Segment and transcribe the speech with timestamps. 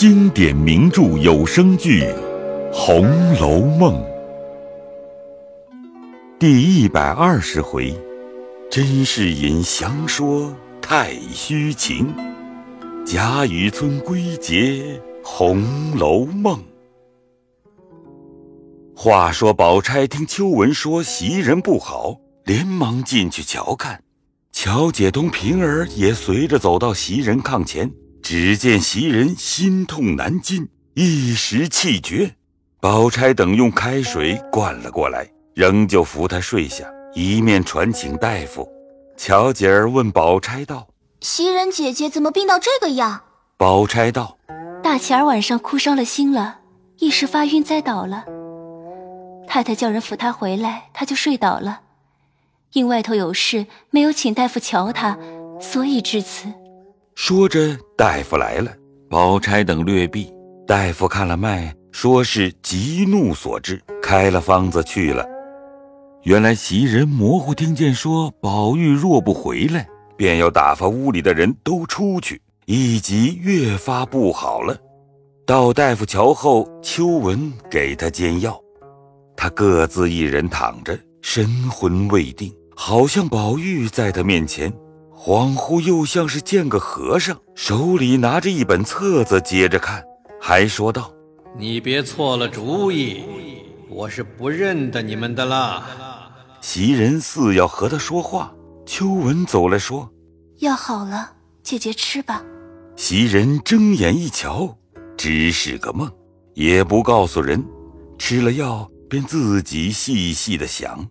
[0.00, 2.04] 经典名著有声剧
[2.72, 4.02] 《红楼梦》
[6.38, 7.94] 第一百二十回：
[8.70, 12.14] 甄士隐详说太虚情，
[13.04, 14.84] 贾雨村归结
[15.22, 16.58] 《红楼梦》。
[18.96, 24.02] 话说，宝钗听秋文说袭人不好，连忙进去瞧看。
[24.50, 32.34] 乔姐同平儿也随着走到袭人炕前，只见袭人心痛难禁，一时气绝。
[32.80, 38.68] 宝钗等用开水灌了过来，仍旧扶她睡下，一面传请大夫。
[39.16, 40.88] 乔姐儿问宝钗道
[41.20, 43.22] ：“袭人姐姐怎么病到这个样？”
[43.58, 44.38] 宝钗道
[44.82, 46.60] ：“大前儿晚上哭伤了心了，
[46.98, 48.24] 一时发晕栽倒了。
[49.46, 51.80] 太太叫人扶她回来，她就睡倒了。”
[52.72, 55.18] 因外头有事，没有请大夫瞧她，
[55.60, 56.46] 所以至此。
[57.14, 58.72] 说着，大夫来了，
[59.08, 60.32] 宝钗等略避。
[60.66, 65.26] 大夫看了脉，说是急怒所致，开了方子去了。
[66.22, 74.76] 原来袭人模糊听见说宝玉若不回来，便要打发屋里的人都出去，以及越发不好了。
[75.46, 78.58] 到大夫瞧后，秋文给他煎药，
[79.36, 82.52] 他各自一人躺着，神魂未定。
[82.76, 84.72] 好像宝玉在他面前，
[85.22, 90.02] 恍惚又像是见个和尚，手里拿着一本册子，接着看，
[90.40, 91.12] 还说道
[91.58, 93.22] ：“你别错了主意，
[93.90, 95.84] 我是不认得你们的啦。”
[96.62, 98.54] 袭人似要和他说话，
[98.86, 100.10] 秋文走来说
[100.60, 102.42] ：“药好了，姐姐吃吧。”
[102.96, 104.74] 袭人睁眼一瞧，
[105.18, 106.10] 只是个梦，
[106.54, 107.62] 也不告诉人，
[108.16, 111.06] 吃了药便自己细细的想。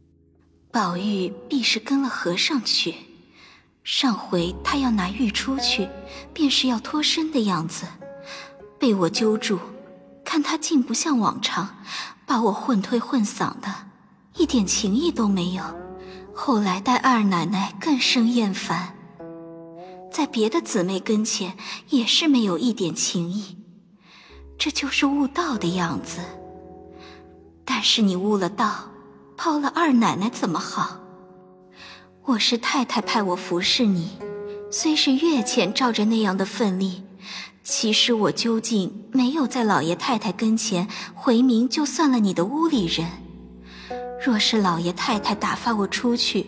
[0.72, 2.96] 宝玉必是跟了和尚去。
[3.92, 5.90] 上回他要拿玉出去，
[6.32, 7.88] 便是要脱身的样子，
[8.78, 9.58] 被我揪住，
[10.24, 11.68] 看他竟不像往常，
[12.28, 13.74] 把我混推混搡的，
[14.36, 15.64] 一点情意都没有。
[16.36, 18.96] 后来待二奶奶更生厌烦，
[20.12, 21.58] 在别的姊妹跟前
[21.90, 23.58] 也是没有一点情意，
[24.60, 26.20] 这就是悟道的样子。
[27.66, 28.86] 但是你悟了道。
[29.36, 31.00] 抛了二奶奶怎么好？
[32.26, 34.12] 我是太太派我服侍你，
[34.72, 37.04] 虽是月前照着那样的份例，
[37.64, 43.08] 其实我究竟没有在老爷太太跟前回明，就算了你的屋里人。
[44.24, 46.46] 若是老爷太太打发我出去，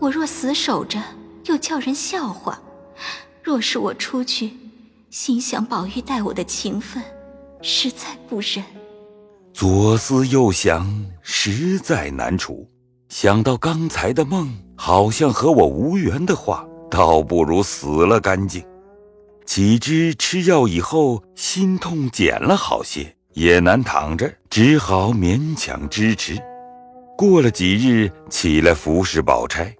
[0.00, 1.00] 我若死守着，
[1.44, 2.58] 又叫人笑话；
[3.42, 4.50] 若是我出去，
[5.10, 7.02] 心想宝玉待我的情分，
[7.60, 8.64] 实在不忍。
[9.52, 10.90] 左思右想，
[11.22, 12.66] 实在难处。
[13.12, 18.64] 想到刚才的梦，好像和我无缘的话，倒不如死了干净。
[19.44, 26.38] 岂知吃药以后，心痛减了好些，也难躺着，只好勉强支持。
[27.18, 29.76] 过了几日，起来服侍宝钗。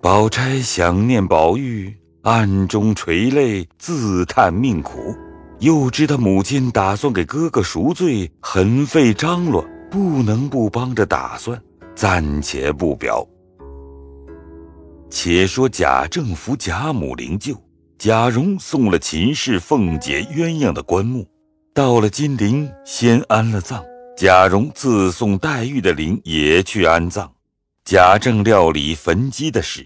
[0.00, 5.12] 宝钗想念宝玉，暗中垂泪，自叹命苦。
[5.58, 11.60] 又知他母亲打算给哥哥赎罪，很费张罗，不能不帮着打算，
[11.98, 13.26] 暂且不表。
[15.10, 17.56] 且说贾政扶贾母灵柩，
[17.98, 21.26] 贾蓉送了秦氏、凤姐鸳鸯的棺木，
[21.74, 23.84] 到了金陵，先安了葬。
[24.16, 27.28] 贾蓉自送黛玉的灵也去安葬。
[27.84, 29.84] 贾政料理焚鸡的事，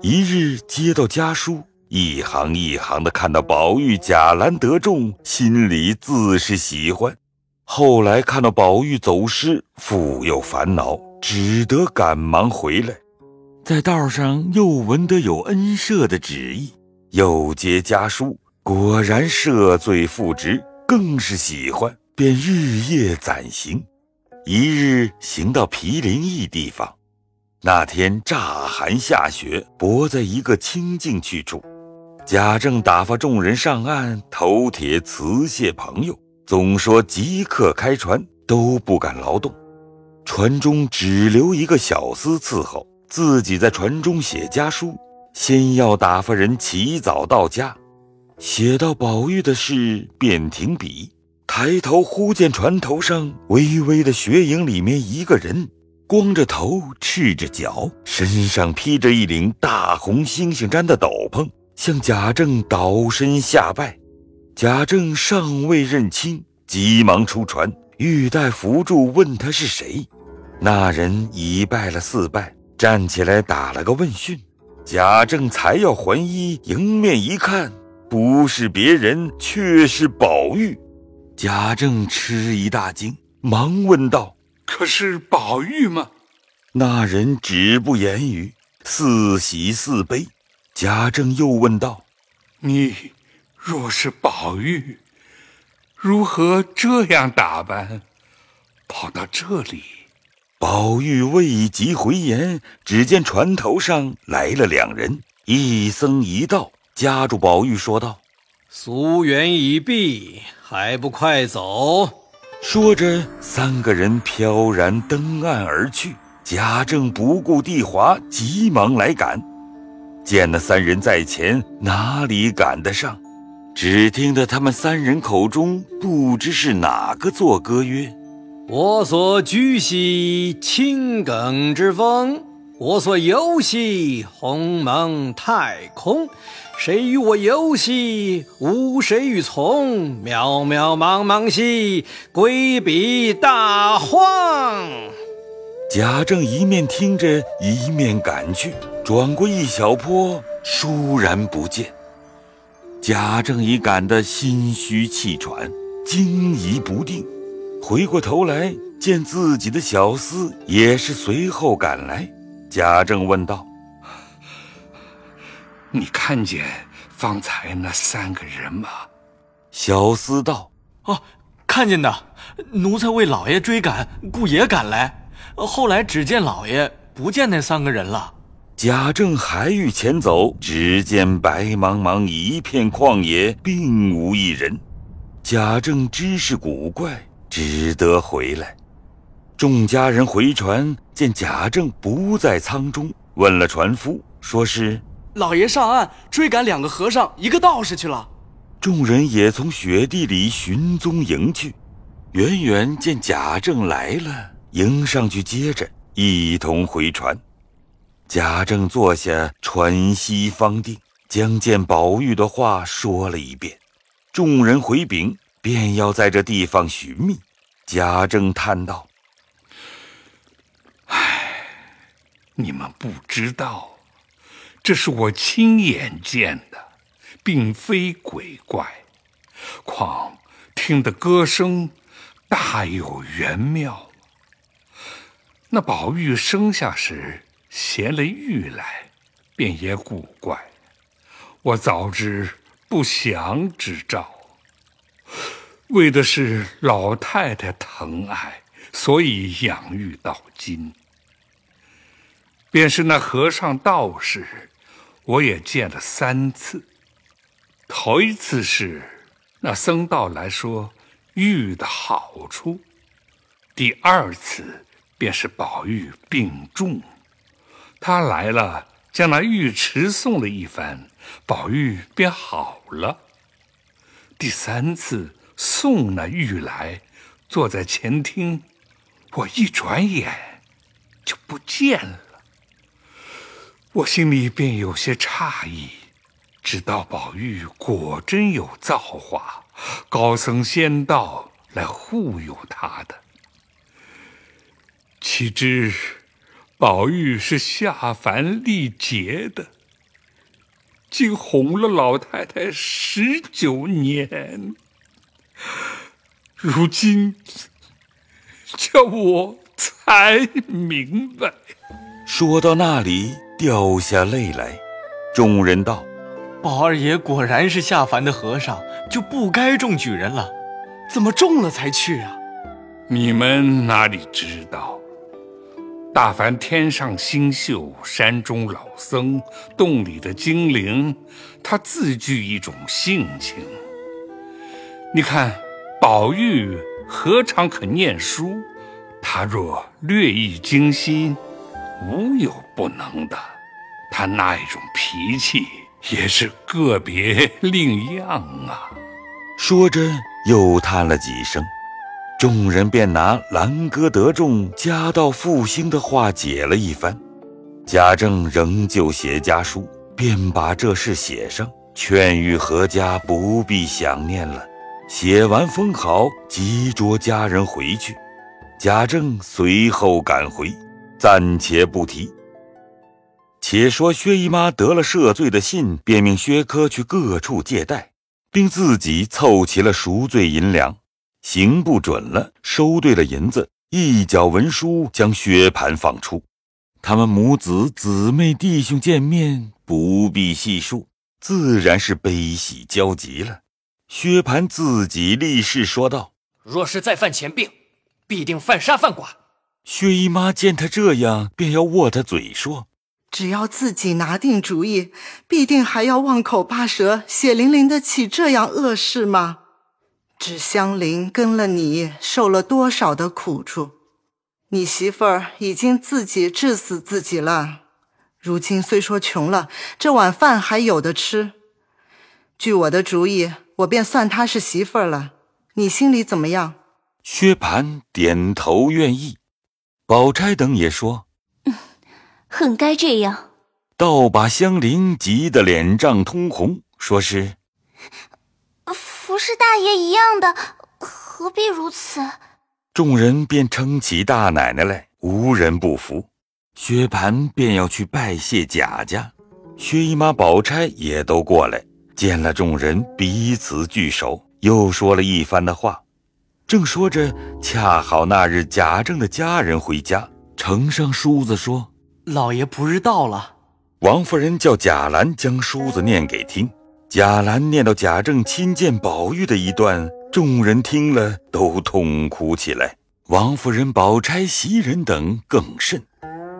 [0.00, 1.62] 一日接到家书。
[1.88, 7.14] 一行一行的看到宝玉贾兰得中，心里自是喜欢。
[7.64, 12.94] 后来看到宝玉走失，复又烦恼，只得赶忙回来。
[13.64, 16.72] 在道上又闻得有恩赦的旨意，
[17.10, 23.84] 又接家书，果然赦罪复职，更是喜欢，便日夜攒行。
[24.46, 26.90] 一日行到毗陵一地方，
[27.62, 31.62] 那天乍寒下雪，泊在一个清静去处。
[32.24, 39.54] 贾政打发众人上岸头铁辞谢朋友，总说即刻开船，都不敢劳动。
[40.28, 44.94] 船中只留一个小厮伺候，自己在船中写家书。
[45.32, 47.74] 先要打发人起早到家，
[48.38, 51.10] 写到宝玉的事，便停笔。
[51.46, 55.66] 抬头忽见船头上微微的雪影里面一个人，
[56.06, 61.48] 光着头，赤着脚，身上披着一领大红猩猩毡的斗篷。
[61.74, 63.98] 向贾政倒身下拜，
[64.54, 70.06] 贾政尚未认清，急忙出船，欲待扶住，问他是谁。
[70.60, 74.38] 那人已拜了四拜，站起来打了个问讯。
[74.84, 77.72] 贾政才要还衣，迎面一看，
[78.10, 80.78] 不是别人，却是宝玉。
[81.36, 84.34] 贾政吃一大惊，忙问道
[84.66, 86.10] ：“可是宝玉吗？”
[86.72, 88.52] 那人止不言语，
[88.82, 90.26] 似喜似悲。
[90.74, 92.02] 贾政又问道
[92.60, 93.12] ：“你
[93.56, 94.98] 若是宝玉，
[95.94, 98.02] 如何这样打扮，
[98.88, 99.84] 跑到这里？”
[100.60, 108.18] 宝玉未及回言，只见船头上来了两人，一僧一道，夹住宝玉说道
[108.68, 112.10] ：“俗缘已毕，还不快走？”
[112.60, 116.16] 说着，三个人飘然登岸而去。
[116.42, 119.40] 贾政不顾地滑，急忙来赶。
[120.24, 123.16] 见那三人在前，哪里赶得上？
[123.76, 128.12] 只听得他们三人口中不知是哪个作歌曰
[128.70, 132.42] ：“我所居兮青埂之峰，
[132.78, 136.28] 我所游兮鸿蒙太空。
[136.76, 138.44] 谁与我游兮？
[138.58, 140.10] 无谁与从。
[140.22, 144.86] 渺渺茫茫兮，归彼大荒。”
[145.90, 151.86] 贾政一面听着，一面赶去，转过一小坡，倏然不见。
[153.00, 155.72] 贾政已赶得心虚气喘，
[156.04, 157.24] 惊疑不定，
[157.82, 162.28] 回过头来见自己的小厮也是随后赶来。
[162.70, 163.66] 贾政问道
[165.90, 166.66] ：“你看见
[167.08, 168.88] 方才那三个人吗？”
[169.70, 170.70] 小厮道
[171.04, 171.22] ：“哦，
[171.66, 172.14] 看见的，
[172.72, 178.34] 奴才为老爷追赶，故也赶来。”后来只见老爷，不见那三个人了。
[178.76, 184.78] 贾政还欲前走，只见白茫茫一片旷野，并无一人。
[185.42, 188.76] 贾政知是古怪，只得回来。
[189.56, 195.00] 众家人回船，见贾政不在舱中，问了船夫，说是
[195.34, 198.28] 老爷上岸追赶两个和尚，一个道士去了。
[198.80, 201.74] 众人也从雪地里寻踪迎去，
[202.32, 204.50] 远远见贾政来了。
[204.72, 207.36] 迎上去，接着一同回船。
[208.28, 210.96] 贾政坐下，喘息方定，
[211.28, 213.76] 将见宝玉的话说了一遍。
[214.30, 217.40] 众人回禀，便要在这地方寻觅。
[217.86, 219.08] 贾政叹道
[221.06, 221.66] ：“唉，
[222.54, 223.98] 你们不知道，
[224.82, 226.88] 这是我亲眼见的，
[227.42, 228.86] 并非鬼怪。
[229.84, 230.38] 况
[230.74, 231.90] 听得歌声，
[232.48, 234.10] 大有玄妙。”
[235.70, 239.10] 那宝玉生下时衔了玉来，
[239.56, 240.58] 便也古怪。
[241.62, 242.58] 我早知
[242.88, 244.37] 不祥之兆，
[245.88, 248.62] 为的是老太太疼爱，
[248.92, 250.94] 所以养育到今。
[252.70, 254.70] 便是那和尚道士，
[255.24, 256.86] 我也见了三次。
[257.86, 259.02] 头一次是
[259.60, 260.92] 那僧道来说
[261.34, 262.80] 玉的好处，
[263.74, 264.84] 第二次。
[265.20, 267.02] 便是宝玉病重，
[267.98, 271.08] 他来了，将那玉持送了一番，
[271.44, 273.18] 宝玉便好了。
[274.38, 277.00] 第三次送那玉来，
[277.48, 278.62] 坐在前厅，
[279.32, 280.62] 我一转眼
[281.24, 282.20] 就不见了。
[283.90, 285.88] 我心里便有些诧异，
[286.62, 289.64] 知道宝玉果真有造化，
[290.08, 293.22] 高僧仙道来护佑他的。
[295.20, 295.92] 岂知
[296.76, 299.72] 宝玉是下凡历劫的，
[301.10, 304.76] 竟哄了老太太十九年。
[306.56, 307.36] 如今
[308.64, 311.52] 叫我才明白。
[312.26, 314.78] 说到那里，掉下泪来。
[315.34, 316.04] 众人道
[316.62, 320.50] ：“宝二爷果然是下凡的和尚，就不该中举人了。
[321.10, 322.36] 怎么中了才去啊？
[323.08, 324.98] 你们哪里知道？”
[326.14, 329.40] 大凡天上星宿、山中老僧、
[329.76, 331.14] 洞里的精灵，
[331.62, 333.56] 他自具一种性情。
[335.14, 335.54] 你看，
[335.98, 336.76] 宝玉
[337.08, 338.54] 何尝肯念书？
[339.22, 341.34] 他若略一精心，
[342.06, 343.38] 无有不能的。
[344.10, 345.66] 他那一种脾气，
[346.10, 348.28] 也是个别另样
[348.68, 348.90] 啊。
[349.56, 350.00] 说着，
[350.46, 351.64] 又叹了几声。
[352.38, 357.18] 众人便拿“兰哥得中，家道复兴”的话解了一番。
[357.86, 364.64] 贾政仍旧写家书，便把这事写上，劝谕何家不必想念了。
[365.08, 368.14] 写完封好，即着家人回去。
[368.78, 370.70] 贾政随后赶回，
[371.18, 372.30] 暂且不提。
[373.62, 378.10] 且说薛姨妈得了赦罪的信，便命薛科去各处借贷，
[378.52, 380.94] 并自己凑齐了赎罪银两，
[381.40, 386.42] 行不准了，收对了银子，一角文书将薛蟠放出。
[387.00, 391.08] 他们母子姊妹弟兄见面，不必细数，
[391.40, 393.60] 自然是悲喜交集了。
[394.08, 396.32] 薛蟠自己立誓说道
[396.64, 397.70] ：“若是再犯前病，
[398.26, 399.36] 必定犯杀犯剐。”
[399.84, 402.88] 薛姨妈见他这样，便要握他嘴说。
[403.30, 405.12] 只要自己拿定主意，
[405.46, 409.58] 必定还要妄口巴舌、血淋淋的起这样恶事吗？
[410.38, 413.92] 芷香菱跟了你，受了多少的苦处？
[414.70, 417.82] 你媳妇儿已经自己治死自己了。
[418.38, 421.52] 如今虽说穷了，这碗饭还有的吃。
[422.58, 425.34] 据我的主意，我便算她是媳妇儿了。
[425.74, 426.74] 你心里怎么样？
[427.22, 429.36] 薛蟠点头愿意。
[430.06, 431.26] 宝钗等也说。
[431.64, 431.74] 嗯
[432.48, 433.50] 很该这样，
[433.96, 437.56] 倒把香菱急得脸涨通红，说是
[438.94, 440.54] ：“服侍大爷一样的，
[440.98, 442.26] 何必如此？”
[442.94, 446.30] 众人便称起大奶奶来，无人不服。
[446.74, 449.30] 薛蟠便要去拜谢贾家，
[449.76, 451.84] 薛姨妈、宝钗也都过来，
[452.18, 456.02] 见了众人，彼此聚首，又说了一番的话。
[456.66, 457.32] 正说着，
[457.62, 461.92] 恰好那日贾政的家人回家，呈上书子说。
[462.24, 463.54] 老爷不日到了。
[464.00, 466.68] 王夫人叫贾兰将书子念给听。
[467.08, 472.96] 贾兰念到贾政亲见宝玉的一段，众人听了都痛哭起来。
[473.28, 476.02] 王夫人、宝钗、袭人等更甚。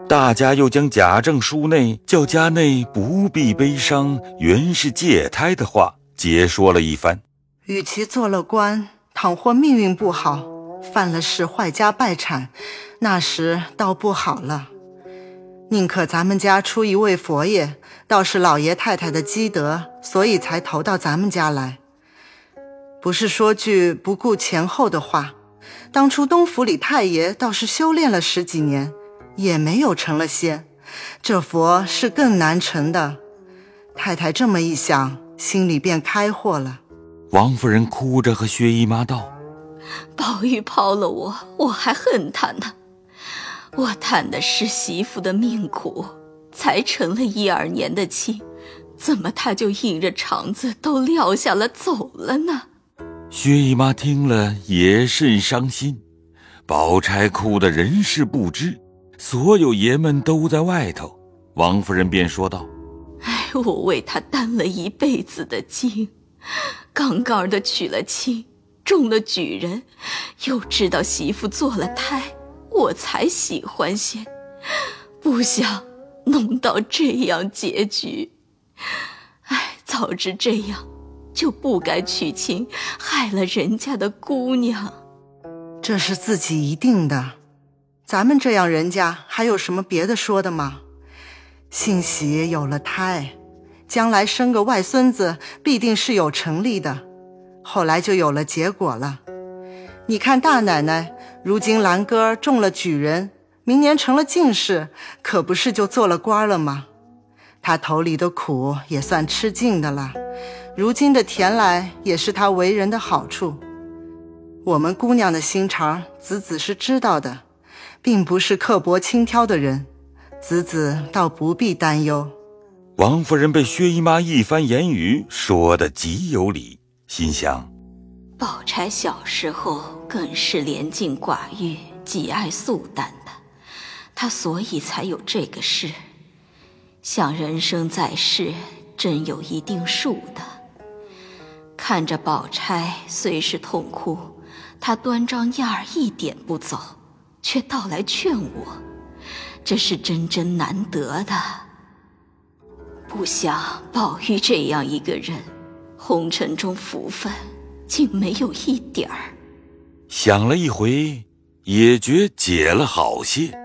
[0.08, 7.20] 大家又将贾政书内叫家内不必悲伤，原是借胎的话解说了一番。
[7.66, 10.46] 与其做了官，倘或命运不好，
[10.94, 12.48] 犯了事坏家败产，
[13.00, 14.68] 那时倒不好了。
[15.68, 17.74] 宁可咱们家出一位佛爷，
[18.06, 21.76] 倒是老爷太太的积德，所以才投到咱们家来。
[23.02, 25.34] 不是说句不顾前后的话，
[25.92, 28.90] 当初东府里太爷倒是修炼了十几年，
[29.38, 30.66] 也没有成了仙，
[31.22, 33.18] 这佛是更难成的。
[33.94, 36.80] 太太这么一想，心里便开阔了。
[37.30, 39.32] 王夫人哭着和薛姨妈道
[40.16, 42.72] ：“宝玉抛了我，我还恨他呢。”
[43.76, 46.04] 我叹的是媳妇的命苦，
[46.50, 48.40] 才成了一二年的亲，
[48.96, 52.62] 怎么他就硬着肠子都撂下了走了呢？
[53.30, 56.00] 薛姨妈听了也甚伤心，
[56.66, 58.80] 宝钗哭得人事不知，
[59.18, 61.18] 所有爷们都在外头。
[61.54, 62.64] 王夫人便说道
[63.22, 66.08] ：“哎，我为他担了一辈子的惊，
[66.92, 68.44] 刚刚的娶了亲，
[68.84, 69.82] 中了举人，
[70.44, 72.22] 又知道媳妇做了胎。”
[72.70, 74.24] 我才喜欢些，
[75.20, 75.82] 不想
[76.26, 78.30] 弄到这样结局。
[79.44, 80.86] 哎，早知这样，
[81.34, 84.92] 就不该娶亲，害了人家的姑娘。
[85.82, 87.32] 这是自己一定的，
[88.08, 90.80] 咱们这样人家还有什么别的说的吗？
[91.68, 93.32] 幸喜有了胎，
[93.86, 97.00] 将来生个外孙子，必定是有成立的。
[97.62, 99.20] 后来就有了结果了。
[100.06, 101.12] 你看大奶奶。
[101.44, 103.30] 如今兰哥中了举人，
[103.64, 104.88] 明年成了进士，
[105.22, 106.86] 可不是就做了官了吗？
[107.60, 110.14] 他头里的苦也算吃尽的了，
[110.74, 113.54] 如今的甜来也是他为人的好处。
[114.64, 117.38] 我们姑娘的心肠，子子是知道的，
[118.02, 119.86] 并不是刻薄轻佻的人，
[120.40, 122.30] 子子倒不必担忧。
[122.96, 127.70] 王夫人被薛姨妈一番言语说的极有理，心想。
[128.36, 133.32] 宝钗小时候更是怜敬寡欲、极爱素淡的，
[134.14, 135.90] 她所以才有这个事。
[137.02, 138.52] 想人生在世，
[138.96, 140.42] 真有一定数的。
[141.76, 144.18] 看着宝钗虽是痛哭，
[144.80, 146.78] 她端庄样儿一点不走，
[147.48, 148.76] 却倒来劝我，
[149.64, 151.34] 这是真真难得的。
[153.08, 155.42] 不想宝玉这样一个人，
[155.96, 157.32] 红尘中福分。
[157.86, 159.32] 竟没有一点儿。
[160.10, 161.24] 想了一回，
[161.64, 163.58] 也觉解了好些，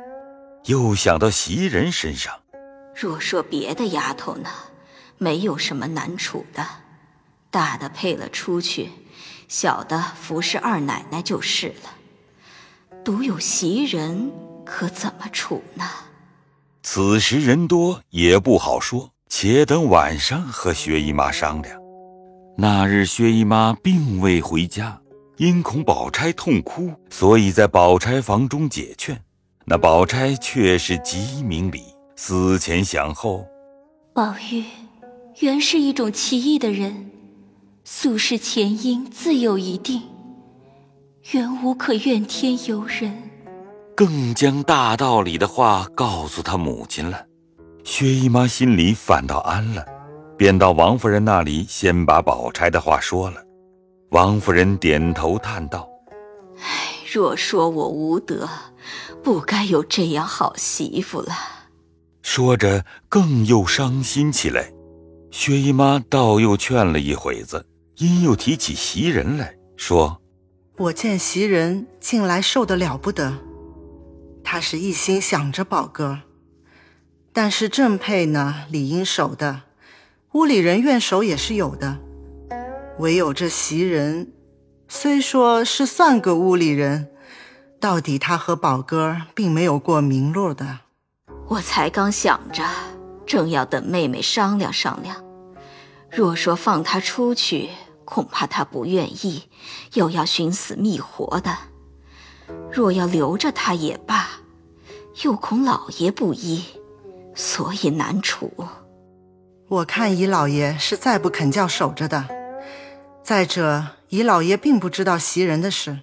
[0.64, 2.34] 又想到袭人身上。
[2.96, 4.50] 若说别的丫头呢，
[5.18, 6.66] 没有什么难处的，
[7.52, 8.92] 大的配了出去，
[9.50, 12.03] 小的服侍二奶奶就是了。
[13.04, 14.32] 独有袭人，
[14.66, 15.84] 可怎么处呢？
[16.84, 21.78] 此时人多也不好说，且等晚上和薛姨妈商量。
[22.58, 25.02] 那日，薛姨妈并未回家，
[25.36, 29.20] 因恐宝钗痛哭，所以在宝钗房中解劝。
[29.66, 31.84] 那宝钗却是极明理，
[32.16, 33.46] 思前想后，
[34.14, 34.64] 宝玉
[35.40, 37.12] 原是一种奇异的人，
[37.84, 40.02] 宿世前因自有一定，
[41.32, 43.30] 原无可怨天尤人。
[43.96, 47.26] 更将大道理的话告诉他母亲了。
[47.84, 49.86] 薛姨妈心里反倒安了，
[50.38, 53.42] 便到王夫人那里，先把宝钗的话说了。
[54.10, 55.88] 王夫人点头叹道
[56.60, 58.48] ：“唉，若说我无德，
[59.24, 61.34] 不该有这样好媳妇了。”
[62.22, 64.72] 说着，更又伤心起来。
[65.30, 67.66] 薛姨妈倒又劝了一会子，
[67.98, 70.22] 因又提起袭人来说
[70.76, 73.38] ：“我见袭人近来瘦得了不得，
[74.44, 76.22] 她是一心想着宝哥。”
[77.36, 79.64] 但是正配呢，理应守的，
[80.34, 82.00] 屋里人愿守也是有的，
[83.00, 84.32] 唯有这袭人，
[84.88, 87.10] 虽说是算个屋里人，
[87.80, 90.82] 到底他和宝哥并没有过明路的。
[91.48, 92.64] 我才刚想着，
[93.26, 95.24] 正要等妹妹商量商量。
[96.12, 97.70] 若说放他出去，
[98.14, 99.46] 恐怕他不愿意，
[99.96, 101.50] 又要寻死觅活的；
[102.72, 104.30] 若要留着他也罢，
[105.24, 106.64] 又恐老爷不依。
[107.34, 108.52] 所以难处。
[109.68, 112.28] 我看姨老爷是再不肯叫守着的。
[113.24, 116.02] 再者，姨老爷并不知道袭人的事，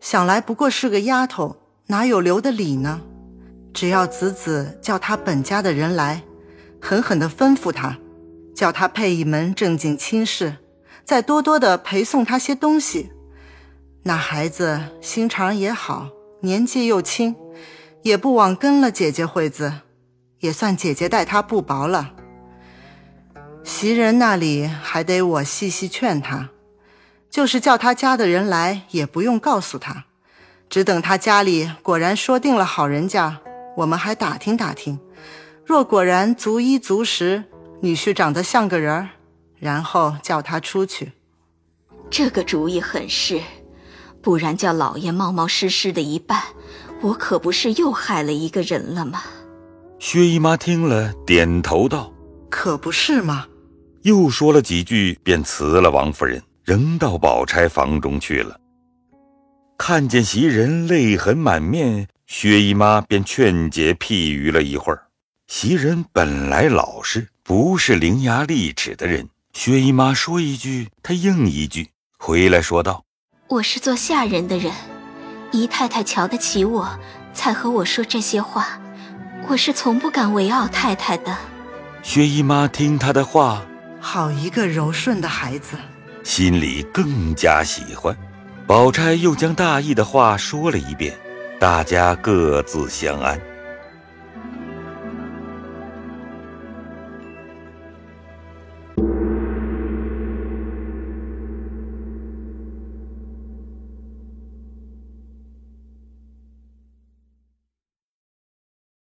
[0.00, 3.00] 想来不过是个丫头，哪有留的理呢？
[3.72, 6.24] 只要子子叫他本家的人来，
[6.80, 7.96] 狠狠地吩咐他，
[8.56, 10.56] 叫他配一门正经亲事，
[11.04, 13.12] 再多多的陪送他些东西。
[14.04, 16.08] 那孩子心肠也好，
[16.40, 17.36] 年纪又轻，
[18.02, 19.72] 也不枉跟了姐姐会子。
[20.40, 22.14] 也算姐姐待他不薄了。
[23.62, 26.48] 袭人那里还得我细细劝他，
[27.30, 30.06] 就是叫他家的人来，也不用告诉他，
[30.68, 33.38] 只等他家里果然说定了好人家，
[33.76, 34.98] 我们还打听打听。
[35.64, 37.44] 若果然足衣足食，
[37.80, 39.10] 女婿长得像个人儿，
[39.62, 41.12] 然后叫他出去。
[42.10, 43.40] 这个主意很是，
[44.20, 46.42] 不然叫老爷冒冒失失的一办，
[47.00, 49.22] 我可不是又害了一个人了吗？
[50.00, 52.12] 薛姨妈听了，点头道
[52.50, 53.46] ：“可不是吗？”
[54.02, 58.58] 又说了几句，便辞了王夫人，仍到宝钗房中去了。
[59.78, 65.06] 看见袭人泪痕满面，薛姨妈便劝解譬喻了一会儿。
[65.46, 69.28] 袭人本来老实，不是伶牙俐齿的人。
[69.52, 73.04] 薛姨妈说一句，她应一句，回来说道
[73.48, 74.72] ：“我是做下人的人，
[75.52, 76.98] 姨太太瞧得起我，
[77.34, 78.80] 才和我说这些话。”
[79.48, 81.36] 我是从不敢违拗太太的。
[82.02, 83.62] 薛姨妈听她的话，
[84.00, 85.76] 好一个柔顺的孩子，
[86.24, 88.16] 心里更加喜欢。
[88.66, 91.14] 宝钗又将大意的话说了一遍，
[91.60, 93.38] 大家各自相安。